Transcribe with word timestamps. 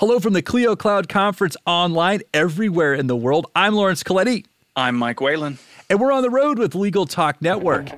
Hello 0.00 0.18
from 0.18 0.32
the 0.32 0.40
Clio 0.40 0.76
Cloud 0.76 1.10
Conference 1.10 1.58
online 1.66 2.22
everywhere 2.32 2.94
in 2.94 3.06
the 3.06 3.14
world. 3.14 3.48
I'm 3.54 3.74
Laurence 3.74 4.02
Colletti. 4.02 4.46
I'm 4.74 4.96
Mike 4.96 5.20
Whelan. 5.20 5.58
And 5.90 6.00
we're 6.00 6.10
on 6.10 6.22
the 6.22 6.30
road 6.30 6.58
with 6.58 6.74
Legal 6.74 7.04
Talk 7.04 7.42
Network. 7.42 7.90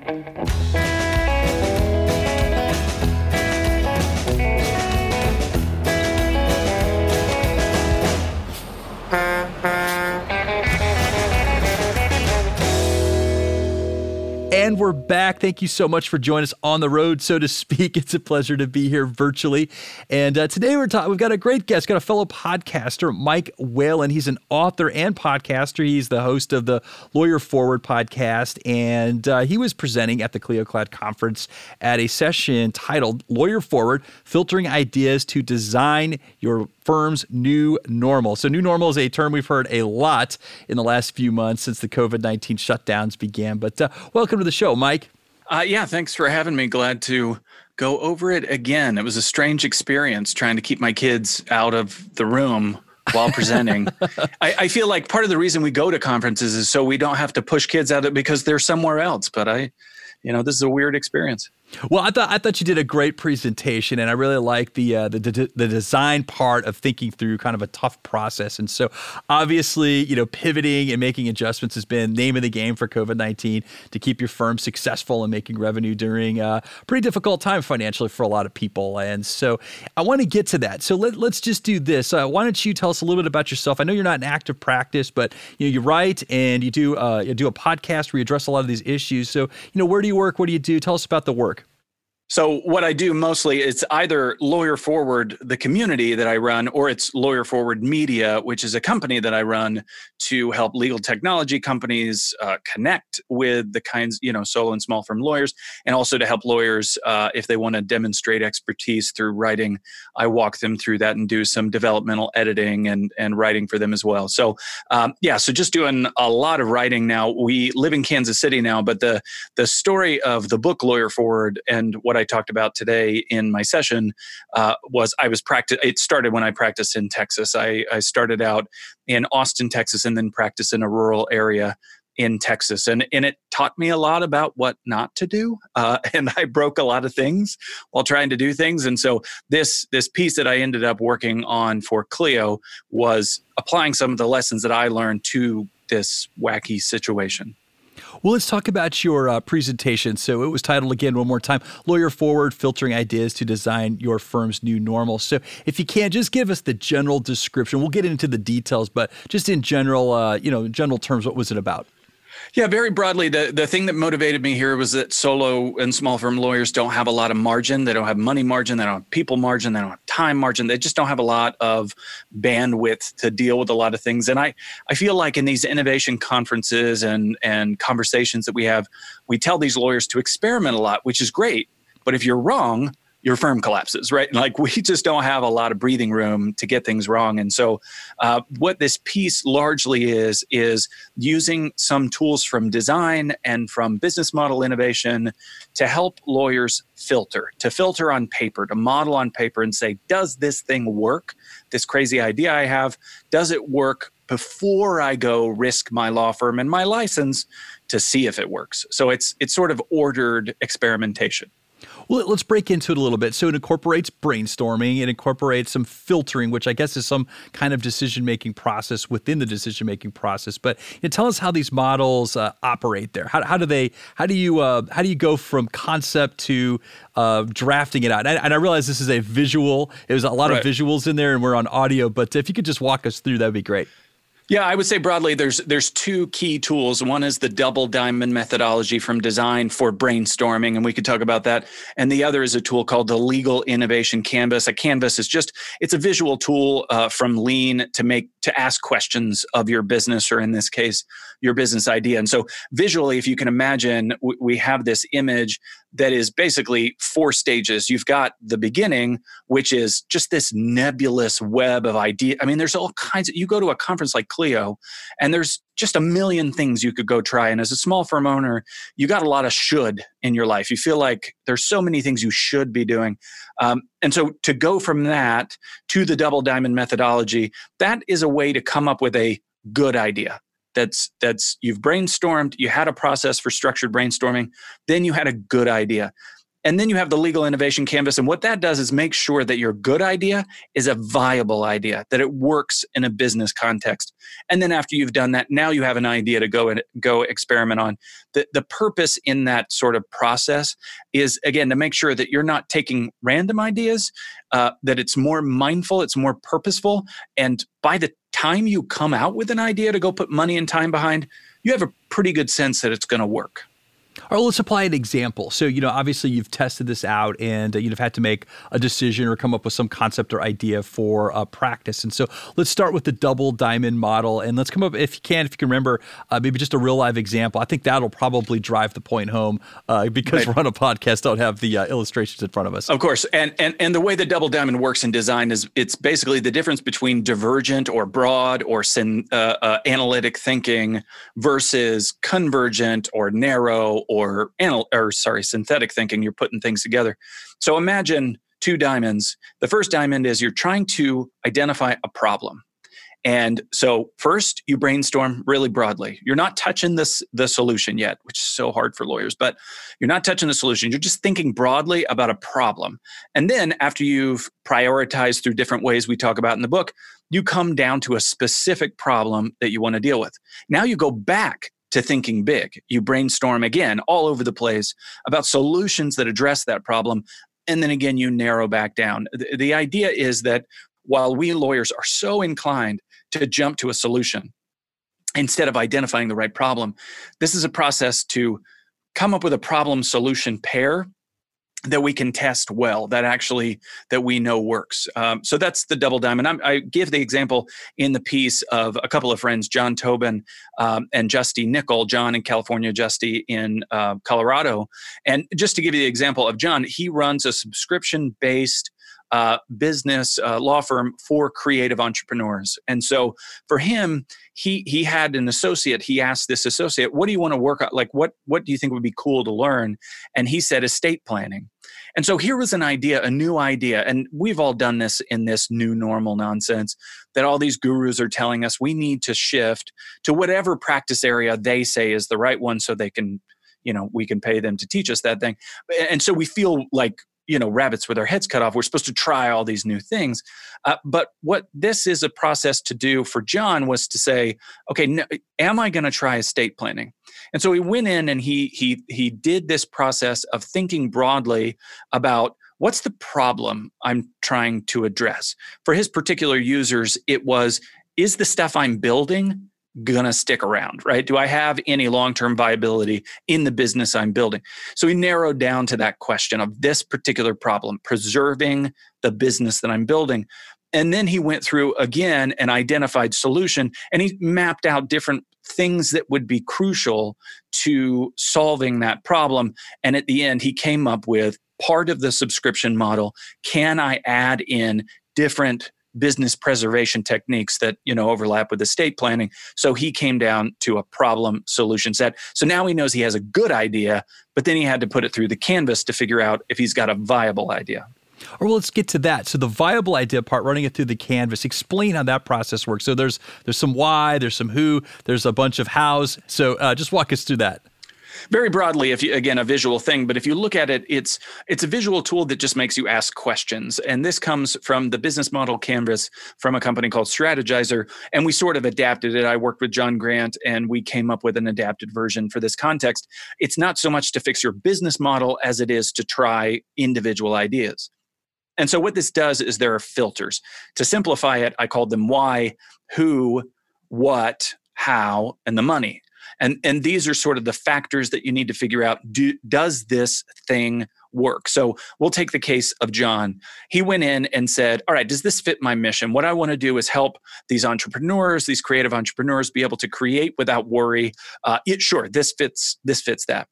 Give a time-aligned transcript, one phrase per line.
[14.53, 15.39] And we're back.
[15.39, 17.97] Thank you so much for joining us on the road, so to speak.
[18.03, 19.67] It's a pleasure to be here virtually.
[20.09, 21.09] And uh, today we're talking.
[21.09, 21.87] We've got a great guest.
[21.87, 24.11] Got a fellow podcaster, Mike Whelan.
[24.11, 25.83] He's an author and podcaster.
[25.83, 30.39] He's the host of the Lawyer Forward podcast, and uh, he was presenting at the
[30.39, 31.47] Clio Cloud conference
[31.81, 38.35] at a session titled "Lawyer Forward: Filtering Ideas to Design Your firm's new normal.
[38.35, 40.37] So, new normal is a term we've heard a lot
[40.67, 43.57] in the last few months since the COVID 19 shutdowns began.
[43.57, 45.09] But uh, welcome to the show, Mike.
[45.47, 46.67] Uh, yeah, thanks for having me.
[46.67, 47.39] Glad to
[47.75, 48.97] go over it again.
[48.97, 52.79] It was a strange experience trying to keep my kids out of the room
[53.11, 53.87] while presenting.
[54.41, 56.97] I, I, feel like part of the reason we go to conferences is so we
[56.97, 59.29] don't have to push kids out of it because they're somewhere else.
[59.29, 59.71] But I,
[60.23, 61.49] you know, this is a weird experience.
[61.89, 64.95] Well, I thought I thought you did a great presentation, and I really like the,
[64.95, 65.19] uh, the,
[65.55, 68.59] the design part of thinking through kind of a tough process.
[68.59, 68.89] And so,
[69.29, 73.17] obviously, you know, pivoting and making adjustments has been name of the game for COVID
[73.17, 78.09] nineteen to keep your firm successful and making revenue during a pretty difficult time financially
[78.09, 78.99] for a lot of people.
[78.99, 79.59] And so,
[79.97, 80.81] I want to get to that.
[80.83, 82.13] So let, us just do this.
[82.13, 83.79] Uh, why don't you tell us a little bit about yourself?
[83.79, 86.97] I know you're not in active practice, but you know you write and you do
[86.97, 89.29] uh, you do a podcast where you address a lot of these issues.
[89.29, 90.39] So, you know, where do you work?
[90.39, 90.79] What do you do?
[90.79, 91.62] Tell us about the work.
[92.33, 96.89] So what I do mostly it's either Lawyer Forward, the community that I run, or
[96.89, 99.83] it's Lawyer Forward Media, which is a company that I run
[100.21, 105.03] to help legal technology companies uh, connect with the kinds, you know, solo and small
[105.03, 105.53] firm lawyers,
[105.85, 109.77] and also to help lawyers uh, if they want to demonstrate expertise through writing.
[110.15, 113.93] I walk them through that and do some developmental editing and and writing for them
[113.93, 114.27] as well.
[114.27, 114.57] So
[114.89, 117.29] um, yeah, so just doing a lot of writing now.
[117.29, 119.21] We live in Kansas City now, but the
[119.55, 123.51] the story of the book Lawyer Forward and what I I talked about today in
[123.51, 124.13] my session
[124.55, 125.77] uh, was I was practice.
[125.83, 127.53] It started when I practiced in Texas.
[127.53, 128.67] I, I started out
[129.07, 131.75] in Austin, Texas, and then practiced in a rural area
[132.15, 132.87] in Texas.
[132.87, 135.57] And, and it taught me a lot about what not to do.
[135.75, 137.57] Uh, and I broke a lot of things
[137.91, 138.85] while trying to do things.
[138.85, 142.59] And so this, this piece that I ended up working on for Clio
[142.89, 147.55] was applying some of the lessons that I learned to this wacky situation.
[148.23, 150.15] Well, let's talk about your uh, presentation.
[150.15, 154.17] So it was titled again one more time Lawyer Forward Filtering Ideas to Design Your
[154.17, 155.19] Firm's New Normal.
[155.19, 157.81] So if you can, just give us the general description.
[157.81, 161.35] We'll get into the details, but just in general, uh, you know, general terms, what
[161.35, 161.85] was it about?
[162.55, 166.17] Yeah, very broadly, the, the thing that motivated me here was that solo and small
[166.17, 167.83] firm lawyers don't have a lot of margin.
[167.83, 168.77] They don't have money margin.
[168.77, 169.73] They don't have people margin.
[169.73, 170.67] They don't have time margin.
[170.67, 171.95] They just don't have a lot of
[172.39, 174.29] bandwidth to deal with a lot of things.
[174.29, 174.53] And I,
[174.89, 178.87] I feel like in these innovation conferences and, and conversations that we have,
[179.27, 181.69] we tell these lawyers to experiment a lot, which is great.
[182.05, 184.29] But if you're wrong, your firm collapses, right?
[184.43, 187.39] Like we just don't have a lot of breathing room to get things wrong.
[187.39, 187.79] And so,
[188.19, 194.33] uh, what this piece largely is, is using some tools from design and from business
[194.33, 195.31] model innovation
[195.75, 200.37] to help lawyers filter, to filter on paper, to model on paper and say, does
[200.37, 201.35] this thing work?
[201.69, 202.97] This crazy idea I have,
[203.29, 207.45] does it work before I go risk my law firm and my license
[207.87, 208.85] to see if it works?
[208.91, 211.49] So it's it's sort of ordered experimentation.
[212.07, 213.33] Well, let's break into it a little bit.
[213.33, 217.81] So it incorporates brainstorming, it incorporates some filtering, which I guess is some kind of
[217.81, 220.57] decision making process within the decision making process.
[220.57, 223.27] But you know, tell us how these models uh, operate there.
[223.27, 223.91] How, how, do they?
[224.15, 224.59] How do you?
[224.59, 226.79] Uh, how do you go from concept to
[227.15, 228.25] uh, drafting it out?
[228.27, 229.91] And I, and I, realize this is a visual.
[230.07, 230.59] There's a lot right.
[230.59, 232.09] of visuals in there, and we're on audio.
[232.09, 233.87] But if you could just walk us through, that'd be great.
[234.49, 237.01] Yeah, I would say broadly there's there's two key tools.
[237.01, 241.45] One is the double diamond methodology from design for brainstorming and we could talk about
[241.45, 241.65] that.
[241.95, 244.67] And the other is a tool called the legal innovation canvas.
[244.67, 248.81] A canvas is just it's a visual tool uh, from lean to make to ask
[248.81, 251.05] questions of your business or in this case
[251.43, 252.17] your business idea.
[252.17, 255.59] And so visually if you can imagine we have this image
[255.91, 257.89] that is basically four stages.
[257.89, 262.37] You've got the beginning, which is just this nebulous web of idea.
[262.41, 264.79] I mean, there's all kinds of, you go to a conference like Clio
[265.19, 267.49] and there's just a million things you could go try.
[267.49, 268.63] And as a small firm owner,
[268.95, 270.71] you got a lot of should in your life.
[270.71, 273.17] You feel like there's so many things you should be doing.
[273.61, 275.57] Um, and so to go from that
[275.89, 279.39] to the double diamond methodology, that is a way to come up with a
[279.73, 280.39] good idea
[280.75, 284.49] that's that's you've brainstormed you had a process for structured brainstorming
[284.87, 286.11] then you had a good idea
[286.65, 288.17] And then you have the legal innovation canvas.
[288.17, 292.05] And what that does is make sure that your good idea is a viable idea,
[292.09, 294.13] that it works in a business context.
[294.49, 297.23] And then after you've done that, now you have an idea to go and go
[297.23, 297.97] experiment on.
[298.33, 300.77] The, the purpose in that sort of process
[301.11, 304.13] is, again, to make sure that you're not taking random ideas,
[304.53, 307.05] uh, that it's more mindful, it's more purposeful.
[307.35, 310.67] And by the time you come out with an idea to go put money and
[310.67, 311.27] time behind,
[311.63, 313.63] you have a pretty good sense that it's going to work.
[314.29, 315.51] Or let's apply an example.
[315.51, 318.79] So, you know, obviously you've tested this out and uh, you've had to make a
[318.79, 322.03] decision or come up with some concept or idea for uh, practice.
[322.03, 325.21] And so let's start with the double diamond model and let's come up, if you
[325.21, 325.99] can, if you can remember,
[326.31, 327.61] uh, maybe just a real live example.
[327.61, 330.55] I think that'll probably drive the point home uh, because right.
[330.55, 332.89] we're on a podcast, don't have the uh, illustrations in front of us.
[332.89, 333.25] Of course.
[333.25, 336.51] And, and, and the way the double diamond works in design is it's basically the
[336.51, 341.03] difference between divergent or broad or syn, uh, analytic thinking
[341.37, 346.23] versus convergent or narrow or anal- or sorry, synthetic thinking.
[346.23, 347.17] You're putting things together.
[347.59, 349.37] So imagine two diamonds.
[349.61, 352.63] The first diamond is you're trying to identify a problem.
[353.25, 356.19] And so first you brainstorm really broadly.
[356.25, 359.55] You're not touching this the solution yet, which is so hard for lawyers, but
[359.99, 360.91] you're not touching the solution.
[360.91, 362.99] You're just thinking broadly about a problem.
[363.33, 366.93] And then after you've prioritized through different ways we talk about in the book,
[367.29, 370.33] you come down to a specific problem that you want to deal with.
[370.69, 372.81] Now you go back to thinking big.
[372.89, 374.95] You brainstorm again all over the place
[375.27, 377.23] about solutions that address that problem.
[377.67, 379.27] And then again, you narrow back down.
[379.31, 380.65] The, the idea is that
[381.03, 382.99] while we lawyers are so inclined
[383.31, 384.51] to jump to a solution
[385.35, 386.95] instead of identifying the right problem,
[387.39, 388.59] this is a process to
[389.13, 391.07] come up with a problem solution pair
[391.85, 395.95] that we can test well that actually that we know works um, so that's the
[395.95, 399.67] double diamond I'm, i give the example in the piece of a couple of friends
[399.67, 400.43] john tobin
[400.79, 404.87] um, and justy nickel john in california justy in uh, colorado
[405.25, 408.91] and just to give you the example of john he runs a subscription based
[409.33, 412.77] uh, business uh, law firm for creative entrepreneurs.
[412.87, 413.33] And so
[413.67, 416.03] for him, he he had an associate.
[416.03, 417.89] He asked this associate, "What do you want to work on?
[417.91, 419.97] Like what what do you think would be cool to learn?"
[420.35, 421.69] And he said, "Estate planning."
[422.15, 425.45] And so here was an idea, a new idea, and we've all done this in
[425.45, 426.95] this new normal nonsense
[427.33, 429.91] that all these gurus are telling us we need to shift
[430.23, 433.41] to whatever practice area they say is the right one, so they can
[433.83, 435.57] you know we can pay them to teach us that thing.
[436.09, 437.15] And so we feel like
[437.47, 439.99] you know rabbits with our heads cut off we're supposed to try all these new
[439.99, 440.41] things.
[440.85, 444.57] Uh, but what this is a process to do for john was to say
[444.89, 445.23] okay no,
[445.59, 447.13] am i going to try estate planning?
[447.53, 451.77] And so he went in and he he he did this process of thinking broadly
[452.11, 455.55] about what's the problem i'm trying to address.
[455.85, 457.81] For his particular users it was
[458.17, 459.69] is the stuff i'm building
[460.03, 461.25] going to stick around, right?
[461.25, 464.61] Do I have any long term viability in the business I'm building?
[464.95, 469.91] So he narrowed down to that question of this particular problem, preserving the business that
[469.91, 470.47] I'm building.
[470.93, 476.11] And then he went through again and identified solution and he mapped out different things
[476.11, 477.35] that would be crucial
[477.71, 479.73] to solving that problem.
[480.03, 483.33] And at the end, he came up with part of the subscription model.
[483.65, 485.05] Can I add in
[485.35, 490.75] different business preservation techniques that you know overlap with estate planning so he came down
[490.79, 494.23] to a problem solution set so now he knows he has a good idea
[494.55, 496.93] but then he had to put it through the canvas to figure out if he's
[496.93, 498.07] got a viable idea
[498.59, 499.47] or well, let's get to that.
[499.47, 503.05] So the viable idea part, running it through the canvas, explain how that process works.
[503.05, 506.37] So there's there's some why, there's some who, there's a bunch of hows.
[506.47, 507.83] So uh, just walk us through that
[508.49, 511.39] very broadly if you again a visual thing but if you look at it it's
[511.67, 513.99] it's a visual tool that just makes you ask questions.
[513.99, 518.09] And this comes from the business model canvas from a company called Strategyzer.
[518.31, 519.45] And we sort of adapted it.
[519.45, 522.75] I worked with john grant and we came up with an adapted version for this
[522.75, 523.27] context.
[523.59, 527.55] It's not so much to fix your business model as it is to try individual
[527.55, 528.09] ideas.
[528.77, 530.61] And so what this does is there are filters.
[530.95, 532.75] To simplify it i called them why
[533.15, 533.63] who
[534.09, 536.21] what how and the money
[536.59, 539.53] and and these are sort of the factors that you need to figure out do,
[539.67, 541.67] does this thing work?
[541.67, 543.59] So we'll take the case of john.
[543.89, 546.33] He went in and said all right does this fit my mission?
[546.33, 547.37] What i want to do is help
[547.69, 551.33] these entrepreneurs these creative entrepreneurs be able to create without worry.
[551.63, 553.67] Uh, it, sure this fits this fits that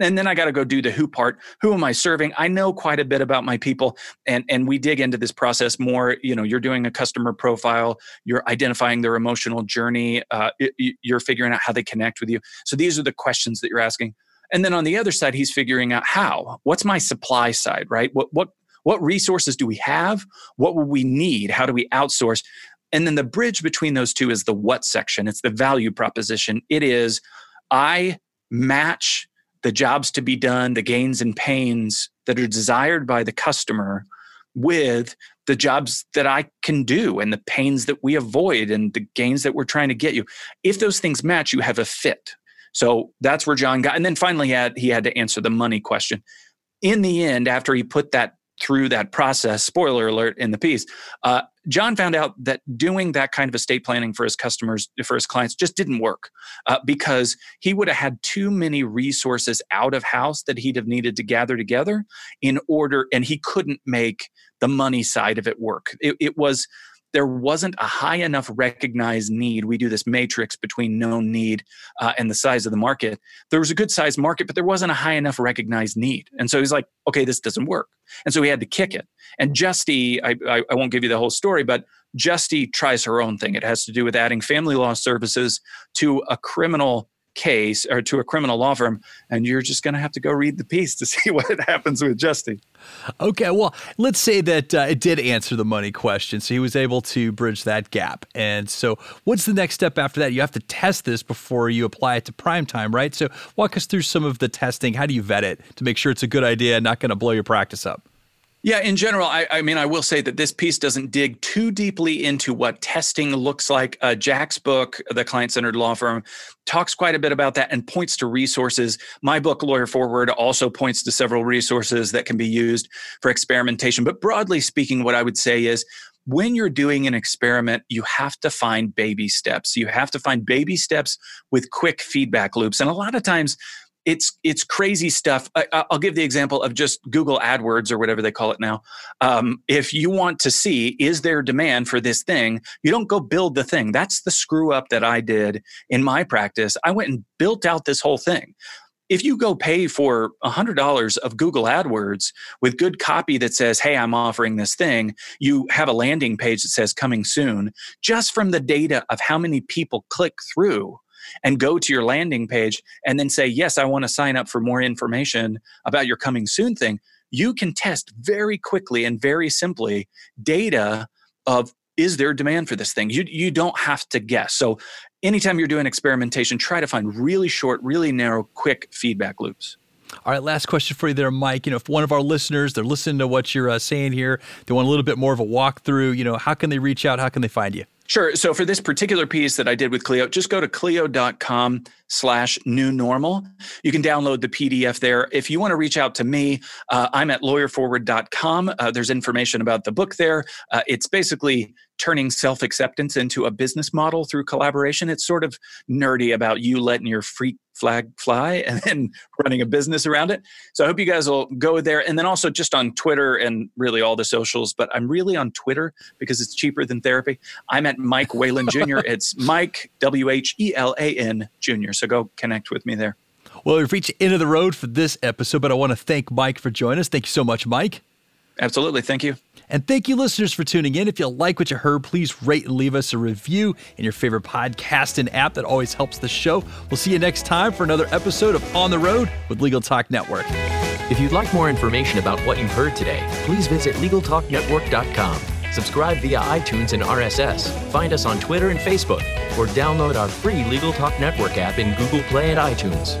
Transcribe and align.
and 0.00 0.16
then 0.16 0.26
I 0.26 0.34
got 0.34 0.46
to 0.46 0.52
go 0.52 0.64
do 0.64 0.82
the 0.82 0.90
who 0.90 1.06
part. 1.06 1.38
Who 1.60 1.72
am 1.72 1.84
I 1.84 1.92
serving? 1.92 2.32
I 2.36 2.48
know 2.48 2.72
quite 2.72 3.00
a 3.00 3.04
bit 3.04 3.20
about 3.20 3.44
my 3.44 3.56
people, 3.58 3.96
and 4.26 4.44
and 4.48 4.66
we 4.66 4.78
dig 4.78 5.00
into 5.00 5.18
this 5.18 5.32
process 5.32 5.78
more. 5.78 6.16
You 6.22 6.34
know, 6.34 6.42
you're 6.42 6.60
doing 6.60 6.86
a 6.86 6.90
customer 6.90 7.32
profile, 7.32 7.98
you're 8.24 8.42
identifying 8.48 9.02
their 9.02 9.14
emotional 9.14 9.62
journey, 9.62 10.22
uh, 10.30 10.50
you're 10.78 11.20
figuring 11.20 11.52
out 11.52 11.60
how 11.62 11.72
they 11.72 11.82
connect 11.82 12.20
with 12.20 12.30
you. 12.30 12.40
So 12.64 12.76
these 12.76 12.98
are 12.98 13.02
the 13.02 13.12
questions 13.12 13.60
that 13.60 13.68
you're 13.68 13.80
asking. 13.80 14.14
And 14.52 14.64
then 14.64 14.74
on 14.74 14.84
the 14.84 14.98
other 14.98 15.12
side, 15.12 15.34
he's 15.34 15.50
figuring 15.50 15.92
out 15.92 16.04
how. 16.04 16.60
What's 16.64 16.84
my 16.84 16.98
supply 16.98 17.52
side, 17.52 17.86
right? 17.90 18.10
What 18.12 18.28
what 18.32 18.48
what 18.84 19.02
resources 19.02 19.56
do 19.56 19.66
we 19.66 19.76
have? 19.76 20.24
What 20.56 20.74
will 20.74 20.84
we 20.84 21.04
need? 21.04 21.50
How 21.50 21.66
do 21.66 21.72
we 21.72 21.88
outsource? 21.90 22.42
And 22.92 23.06
then 23.06 23.14
the 23.14 23.24
bridge 23.24 23.62
between 23.62 23.94
those 23.94 24.12
two 24.12 24.30
is 24.30 24.44
the 24.44 24.52
what 24.52 24.84
section. 24.84 25.26
It's 25.26 25.40
the 25.40 25.50
value 25.50 25.90
proposition. 25.90 26.60
It 26.68 26.82
is 26.82 27.20
I 27.70 28.18
match 28.50 29.26
the 29.62 29.72
jobs 29.72 30.10
to 30.12 30.22
be 30.22 30.36
done, 30.36 30.74
the 30.74 30.82
gains 30.82 31.20
and 31.20 31.36
pains 31.36 32.10
that 32.26 32.38
are 32.38 32.46
desired 32.46 33.06
by 33.06 33.22
the 33.22 33.32
customer 33.32 34.06
with 34.54 35.16
the 35.46 35.56
jobs 35.56 36.04
that 36.14 36.26
I 36.26 36.50
can 36.62 36.84
do 36.84 37.20
and 37.20 37.32
the 37.32 37.42
pains 37.46 37.86
that 37.86 38.02
we 38.02 38.14
avoid 38.14 38.70
and 38.70 38.92
the 38.92 39.06
gains 39.14 39.42
that 39.42 39.54
we're 39.54 39.64
trying 39.64 39.88
to 39.88 39.94
get 39.94 40.14
you. 40.14 40.24
If 40.62 40.78
those 40.78 41.00
things 41.00 41.24
match, 41.24 41.52
you 41.52 41.60
have 41.60 41.78
a 41.78 41.84
fit. 41.84 42.34
So 42.72 43.12
that's 43.20 43.46
where 43.46 43.56
John 43.56 43.82
got. 43.82 43.96
And 43.96 44.04
then 44.04 44.16
finally, 44.16 44.48
he 44.48 44.52
had, 44.52 44.76
he 44.76 44.88
had 44.88 45.04
to 45.04 45.16
answer 45.16 45.40
the 45.40 45.50
money 45.50 45.80
question. 45.80 46.22
In 46.80 47.02
the 47.02 47.24
end, 47.24 47.48
after 47.48 47.74
he 47.74 47.82
put 47.82 48.12
that 48.12 48.34
through 48.60 48.88
that 48.90 49.12
process, 49.12 49.64
spoiler 49.64 50.08
alert 50.08 50.38
in 50.38 50.50
the 50.50 50.58
piece, 50.58 50.86
uh, 51.22 51.42
John 51.68 51.94
found 51.94 52.14
out 52.14 52.34
that 52.42 52.60
doing 52.76 53.12
that 53.12 53.32
kind 53.32 53.48
of 53.48 53.54
estate 53.54 53.84
planning 53.84 54.12
for 54.12 54.24
his 54.24 54.34
customers, 54.34 54.88
for 55.04 55.14
his 55.14 55.26
clients, 55.26 55.54
just 55.54 55.76
didn't 55.76 56.00
work 56.00 56.30
uh, 56.66 56.78
because 56.84 57.36
he 57.60 57.72
would 57.72 57.88
have 57.88 57.96
had 57.96 58.22
too 58.22 58.50
many 58.50 58.82
resources 58.82 59.62
out 59.70 59.94
of 59.94 60.02
house 60.02 60.42
that 60.44 60.58
he'd 60.58 60.76
have 60.76 60.86
needed 60.86 61.16
to 61.16 61.22
gather 61.22 61.56
together 61.56 62.04
in 62.40 62.58
order, 62.68 63.06
and 63.12 63.24
he 63.24 63.38
couldn't 63.38 63.80
make 63.86 64.28
the 64.60 64.68
money 64.68 65.02
side 65.02 65.38
of 65.38 65.46
it 65.46 65.60
work. 65.60 65.96
It, 66.00 66.16
it 66.20 66.36
was 66.36 66.66
there 67.12 67.26
wasn't 67.26 67.74
a 67.78 67.86
high 67.86 68.16
enough 68.16 68.50
recognized 68.54 69.30
need. 69.30 69.64
We 69.64 69.78
do 69.78 69.88
this 69.88 70.06
matrix 70.06 70.56
between 70.56 70.98
known 70.98 71.30
need 71.30 71.64
uh, 72.00 72.12
and 72.18 72.30
the 72.30 72.34
size 72.34 72.66
of 72.66 72.72
the 72.72 72.78
market. 72.78 73.20
There 73.50 73.60
was 73.60 73.70
a 73.70 73.74
good 73.74 73.90
sized 73.90 74.18
market, 74.18 74.46
but 74.46 74.54
there 74.54 74.64
wasn't 74.64 74.92
a 74.92 74.94
high 74.94 75.14
enough 75.14 75.38
recognized 75.38 75.96
need. 75.96 76.28
And 76.38 76.50
so 76.50 76.58
he's 76.58 76.72
like, 76.72 76.86
okay, 77.08 77.24
this 77.24 77.40
doesn't 77.40 77.66
work. 77.66 77.88
And 78.24 78.32
so 78.32 78.42
he 78.42 78.48
had 78.48 78.60
to 78.60 78.66
kick 78.66 78.94
it. 78.94 79.06
And 79.38 79.54
Justy, 79.54 80.20
I, 80.22 80.36
I, 80.48 80.62
I 80.70 80.74
won't 80.74 80.92
give 80.92 81.02
you 81.02 81.08
the 81.08 81.18
whole 81.18 81.30
story, 81.30 81.64
but 81.64 81.84
Justy 82.18 82.72
tries 82.72 83.04
her 83.04 83.22
own 83.22 83.38
thing. 83.38 83.54
It 83.54 83.64
has 83.64 83.84
to 83.84 83.92
do 83.92 84.04
with 84.04 84.16
adding 84.16 84.40
family 84.40 84.74
law 84.74 84.92
services 84.92 85.60
to 85.94 86.18
a 86.28 86.36
criminal 86.36 87.08
case 87.34 87.86
or 87.86 88.02
to 88.02 88.20
a 88.20 88.24
criminal 88.24 88.56
law 88.56 88.74
firm, 88.74 89.00
and 89.30 89.46
you're 89.46 89.62
just 89.62 89.82
going 89.82 89.94
to 89.94 90.00
have 90.00 90.12
to 90.12 90.20
go 90.20 90.30
read 90.30 90.58
the 90.58 90.64
piece 90.64 90.94
to 90.96 91.06
see 91.12 91.30
what 91.30 91.60
happens 91.66 92.02
with 92.02 92.18
Justy. 92.18 92.60
Okay, 93.20 93.50
well, 93.50 93.74
let's 93.98 94.18
say 94.18 94.40
that 94.40 94.74
uh, 94.74 94.86
it 94.88 95.00
did 95.00 95.20
answer 95.20 95.54
the 95.56 95.64
money 95.64 95.92
question, 95.92 96.40
so 96.40 96.54
he 96.54 96.60
was 96.60 96.74
able 96.74 97.00
to 97.00 97.32
bridge 97.32 97.64
that 97.64 97.90
gap. 97.90 98.26
And 98.34 98.68
so, 98.68 98.98
what's 99.24 99.46
the 99.46 99.54
next 99.54 99.74
step 99.74 99.98
after 99.98 100.20
that? 100.20 100.32
You 100.32 100.40
have 100.40 100.50
to 100.52 100.60
test 100.60 101.04
this 101.04 101.22
before 101.22 101.70
you 101.70 101.84
apply 101.84 102.16
it 102.16 102.24
to 102.26 102.32
prime 102.32 102.66
time, 102.66 102.94
right? 102.94 103.14
So, 103.14 103.28
walk 103.56 103.76
us 103.76 103.86
through 103.86 104.02
some 104.02 104.24
of 104.24 104.38
the 104.38 104.48
testing. 104.48 104.94
How 104.94 105.06
do 105.06 105.14
you 105.14 105.22
vet 105.22 105.44
it 105.44 105.60
to 105.76 105.84
make 105.84 105.96
sure 105.96 106.10
it's 106.10 106.22
a 106.22 106.28
good 106.28 106.44
idea 106.44 106.76
and 106.76 106.84
not 106.84 107.00
going 107.00 107.10
to 107.10 107.16
blow 107.16 107.32
your 107.32 107.44
practice 107.44 107.86
up? 107.86 108.08
Yeah, 108.64 108.78
in 108.78 108.94
general, 108.94 109.26
I, 109.26 109.46
I, 109.50 109.60
mean, 109.60 109.76
I 109.76 109.86
will 109.86 110.02
say 110.02 110.20
that 110.20 110.36
this 110.36 110.52
piece 110.52 110.78
doesn't 110.78 111.10
dig 111.10 111.40
too 111.40 111.72
deeply 111.72 112.24
into 112.24 112.54
what 112.54 112.80
testing 112.80 113.34
looks 113.34 113.68
like. 113.68 113.98
Uh, 114.00 114.14
Jack's 114.14 114.56
book, 114.56 115.00
The 115.10 115.24
Client 115.24 115.50
Centered 115.50 115.74
Law 115.74 115.94
Firm, 115.94 116.22
talks 116.64 116.94
quite 116.94 117.16
a 117.16 117.18
bit 117.18 117.32
about 117.32 117.54
that 117.54 117.72
and 117.72 117.84
points 117.84 118.16
to 118.18 118.26
resources. 118.26 118.98
My 119.20 119.40
book, 119.40 119.64
Lawyer 119.64 119.88
Forward, 119.88 120.30
also 120.30 120.70
points 120.70 121.02
to 121.02 121.10
several 121.10 121.44
resources 121.44 122.12
that 122.12 122.24
can 122.24 122.36
be 122.36 122.46
used 122.46 122.88
for 123.20 123.32
experimentation. 123.32 124.04
But 124.04 124.20
broadly 124.20 124.60
speaking, 124.60 125.02
what 125.02 125.16
I 125.16 125.24
would 125.24 125.36
say 125.36 125.64
is 125.64 125.84
when 126.26 126.54
you're 126.54 126.70
doing 126.70 127.08
an 127.08 127.14
experiment, 127.14 127.82
you 127.88 128.02
have 128.02 128.38
to 128.40 128.50
find 128.50 128.94
baby 128.94 129.26
steps. 129.26 129.76
You 129.76 129.88
have 129.88 130.12
to 130.12 130.20
find 130.20 130.46
baby 130.46 130.76
steps 130.76 131.18
with 131.50 131.70
quick 131.70 132.00
feedback 132.00 132.54
loops. 132.54 132.78
And 132.78 132.88
a 132.88 132.94
lot 132.94 133.16
of 133.16 133.24
times, 133.24 133.56
it's 134.04 134.38
it's 134.42 134.64
crazy 134.64 135.10
stuff. 135.10 135.50
I, 135.54 135.84
will 135.90 135.98
give 135.98 136.14
the 136.14 136.22
example 136.22 136.62
of 136.62 136.74
just 136.74 137.00
Google 137.10 137.38
AdWords 137.38 137.92
or 137.92 137.98
whatever 137.98 138.22
they 138.22 138.32
call 138.32 138.50
it 138.50 138.60
now. 138.60 138.82
Um, 139.20 139.62
if 139.68 139.92
you 139.92 140.10
want 140.10 140.38
to 140.40 140.50
see 140.50 140.96
is 140.98 141.22
there 141.22 141.42
demand 141.42 141.88
for 141.88 142.00
this 142.00 142.22
thing, 142.22 142.60
you 142.82 142.90
don't 142.90 143.08
go 143.08 143.20
build 143.20 143.54
the 143.54 143.64
thing. 143.64 143.92
That's 143.92 144.22
the 144.22 144.30
screw 144.30 144.72
up 144.72 144.88
that 144.88 145.04
I 145.04 145.20
did 145.20 145.62
in 145.88 146.02
my 146.02 146.24
practice. 146.24 146.76
I 146.84 146.90
went 146.90 147.10
and 147.10 147.24
built 147.38 147.64
out 147.64 147.84
this 147.84 148.00
whole 148.00 148.18
thing. 148.18 148.54
If 149.08 149.22
you 149.22 149.36
go 149.36 149.54
pay 149.54 149.88
for 149.88 150.30
$100 150.42 151.18
of 151.18 151.36
Google 151.36 151.64
AdWords 151.64 152.32
with 152.62 152.78
good 152.78 152.98
copy 152.98 153.36
that 153.38 153.52
says, 153.52 153.78
Hey, 153.78 153.96
I'm 153.96 154.14
offering 154.14 154.56
this 154.56 154.74
thing, 154.74 155.14
you 155.38 155.66
have 155.70 155.88
a 155.88 155.92
landing 155.92 156.38
page 156.38 156.62
that 156.62 156.70
says 156.70 156.94
coming 156.94 157.22
soon, 157.24 157.72
just 158.00 158.32
from 158.32 158.52
the 158.52 158.60
data 158.60 159.04
of 159.10 159.20
how 159.20 159.36
many 159.36 159.60
people 159.60 160.06
click 160.08 160.34
through, 160.54 160.98
and 161.42 161.58
go 161.58 161.78
to 161.78 161.92
your 161.92 162.04
landing 162.04 162.48
page 162.48 162.82
and 163.06 163.18
then 163.18 163.28
say, 163.28 163.46
Yes, 163.46 163.78
I 163.78 163.84
want 163.84 164.04
to 164.04 164.08
sign 164.08 164.36
up 164.36 164.48
for 164.48 164.60
more 164.60 164.82
information 164.82 165.58
about 165.84 166.06
your 166.06 166.16
coming 166.16 166.46
soon 166.46 166.74
thing, 166.74 167.00
you 167.30 167.54
can 167.54 167.72
test 167.74 168.12
very 168.20 168.58
quickly 168.58 169.04
and 169.04 169.20
very 169.20 169.50
simply 169.50 170.08
data 170.42 171.08
of 171.46 171.72
is 171.96 172.16
there 172.16 172.32
demand 172.32 172.68
for 172.68 172.76
this 172.76 172.92
thing? 172.92 173.10
You, 173.10 173.24
you 173.26 173.50
don't 173.50 173.78
have 173.78 174.08
to 174.10 174.20
guess. 174.20 174.54
So, 174.54 174.78
anytime 175.22 175.58
you're 175.58 175.68
doing 175.68 175.86
experimentation, 175.86 176.58
try 176.58 176.80
to 176.80 176.86
find 176.86 177.14
really 177.14 177.48
short, 177.48 177.80
really 177.82 178.12
narrow, 178.12 178.44
quick 178.54 178.88
feedback 178.92 179.40
loops. 179.40 179.76
All 180.24 180.32
right, 180.32 180.42
last 180.42 180.66
question 180.66 180.94
for 180.94 181.08
you 181.08 181.14
there, 181.14 181.30
Mike. 181.30 181.66
You 181.66 181.70
know, 181.70 181.76
if 181.76 181.88
one 181.88 182.04
of 182.04 182.12
our 182.12 182.20
listeners, 182.20 182.74
they're 182.74 182.84
listening 182.84 183.18
to 183.18 183.26
what 183.26 183.54
you're 183.54 183.70
uh, 183.70 183.78
saying 183.78 184.12
here, 184.12 184.40
they 184.66 184.74
want 184.74 184.86
a 184.86 184.90
little 184.90 185.02
bit 185.02 185.18
more 185.18 185.32
of 185.32 185.40
a 185.40 185.44
walkthrough, 185.44 186.16
you 186.16 186.24
know, 186.24 186.36
how 186.36 186.54
can 186.54 186.70
they 186.70 186.78
reach 186.78 187.06
out? 187.06 187.18
How 187.18 187.28
can 187.28 187.42
they 187.42 187.48
find 187.48 187.74
you? 187.74 187.84
Sure. 188.06 188.34
So 188.34 188.52
for 188.52 188.64
this 188.64 188.80
particular 188.80 189.26
piece 189.26 189.56
that 189.56 189.68
I 189.68 189.74
did 189.74 189.90
with 189.90 190.04
Clio, 190.04 190.26
just 190.28 190.50
go 190.50 190.60
to 190.60 190.68
clio.com 190.68 191.84
slash 192.08 192.58
new 192.66 192.92
normal. 192.92 193.46
You 193.82 193.92
can 193.92 194.02
download 194.02 194.40
the 194.40 194.48
PDF 194.48 195.00
there. 195.00 195.28
If 195.32 195.48
you 195.48 195.60
want 195.60 195.70
to 195.70 195.76
reach 195.76 195.96
out 195.96 196.14
to 196.16 196.24
me, 196.24 196.60
uh, 196.90 197.08
I'm 197.12 197.30
at 197.30 197.42
lawyerforward.com. 197.42 198.74
Uh, 198.78 198.90
there's 198.90 199.08
information 199.08 199.60
about 199.60 199.84
the 199.84 199.92
book 199.92 200.16
there. 200.16 200.44
Uh, 200.70 200.82
it's 200.86 201.06
basically 201.06 201.74
turning 202.02 202.30
self 202.30 202.62
acceptance 202.62 203.16
into 203.16 203.44
a 203.44 203.50
business 203.50 203.94
model 203.94 204.24
through 204.24 204.44
collaboration. 204.44 205.08
It's 205.08 205.26
sort 205.26 205.44
of 205.44 205.56
nerdy 205.88 206.34
about 206.34 206.60
you 206.60 206.80
letting 206.80 207.06
your 207.06 207.22
freak 207.22 207.56
flag 207.74 208.10
fly 208.18 208.54
and 208.66 208.80
then 208.82 209.10
running 209.44 209.60
a 209.60 209.66
business 209.66 210.04
around 210.04 210.30
it. 210.30 210.42
So 210.74 210.84
I 210.84 210.88
hope 210.88 210.98
you 210.98 211.06
guys 211.06 211.28
will 211.28 211.46
go 211.58 211.80
there. 211.80 212.06
And 212.06 212.18
then 212.18 212.26
also 212.26 212.50
just 212.50 212.74
on 212.74 212.92
Twitter 212.94 213.36
and 213.36 213.70
really 213.76 214.02
all 214.02 214.16
the 214.16 214.24
socials, 214.24 214.74
but 214.74 214.90
I'm 214.94 215.08
really 215.08 215.36
on 215.36 215.52
Twitter 215.52 215.92
because 216.18 216.40
it's 216.40 216.54
cheaper 216.54 216.84
than 216.84 217.00
therapy. 217.00 217.38
I'm 217.70 217.86
at 217.86 217.98
Mike 217.98 218.34
Whelan 218.34 218.68
Jr. 218.68 218.98
it's 219.04 219.36
Mike, 219.38 219.90
W 220.00 220.28
H 220.28 220.54
E 220.58 220.74
L 220.74 220.94
A 220.98 221.16
N 221.16 221.48
Jr. 221.60 221.92
So 221.92 222.06
go 222.06 222.30
connect 222.36 222.70
with 222.70 222.84
me 222.84 222.94
there. 222.94 223.16
Well, 223.64 223.76
we've 223.76 223.92
reached 223.92 224.08
the 224.08 224.24
end 224.24 224.32
of 224.32 224.40
the 224.40 224.46
road 224.46 224.74
for 224.74 224.88
this 224.88 225.16
episode, 225.22 225.62
but 225.62 225.70
I 225.70 225.74
want 225.74 225.90
to 225.90 225.96
thank 225.96 226.32
Mike 226.32 226.58
for 226.58 226.70
joining 226.70 226.98
us. 226.98 227.08
Thank 227.08 227.26
you 227.26 227.30
so 227.30 227.44
much, 227.44 227.64
Mike. 227.64 228.02
Absolutely. 228.62 229.02
Thank 229.02 229.24
you. 229.24 229.34
And 229.68 229.86
thank 229.86 230.06
you, 230.06 230.16
listeners, 230.16 230.52
for 230.52 230.64
tuning 230.64 230.94
in. 230.94 231.08
If 231.08 231.18
you 231.18 231.26
like 231.26 231.58
what 231.58 231.70
you 231.70 231.78
heard, 231.78 232.04
please 232.04 232.42
rate 232.42 232.66
and 232.66 232.74
leave 232.74 232.94
us 232.94 233.12
a 233.12 233.18
review 233.18 233.74
in 233.96 234.04
your 234.04 234.12
favorite 234.12 234.44
podcast 234.44 235.18
and 235.18 235.34
app. 235.34 235.54
That 235.54 235.64
always 235.64 235.94
helps 235.94 236.18
the 236.18 236.28
show. 236.28 236.62
We'll 236.88 236.98
see 236.98 237.10
you 237.10 237.18
next 237.18 237.44
time 237.44 237.72
for 237.72 237.82
another 237.82 238.06
episode 238.12 238.54
of 238.54 238.76
On 238.76 238.90
the 238.90 238.98
Road 238.98 239.30
with 239.48 239.60
Legal 239.60 239.80
Talk 239.80 240.10
Network. 240.10 240.46
If 241.10 241.18
you'd 241.18 241.32
like 241.32 241.52
more 241.52 241.68
information 241.68 242.18
about 242.18 242.38
what 242.40 242.58
you've 242.58 242.70
heard 242.70 242.94
today, 242.94 243.26
please 243.44 243.66
visit 243.66 243.96
LegalTalkNetwork.com. 243.96 245.40
Subscribe 245.72 246.18
via 246.18 246.40
iTunes 246.40 246.92
and 246.92 247.02
RSS. 247.02 247.70
Find 247.90 248.12
us 248.12 248.26
on 248.26 248.38
Twitter 248.38 248.68
and 248.68 248.78
Facebook, 248.78 249.22
or 249.58 249.66
download 249.68 250.14
our 250.16 250.28
free 250.28 250.64
Legal 250.66 250.92
Talk 250.92 251.18
Network 251.18 251.58
app 251.58 251.78
in 251.78 251.96
Google 251.96 252.22
Play 252.24 252.50
and 252.50 252.60
iTunes. 252.60 253.20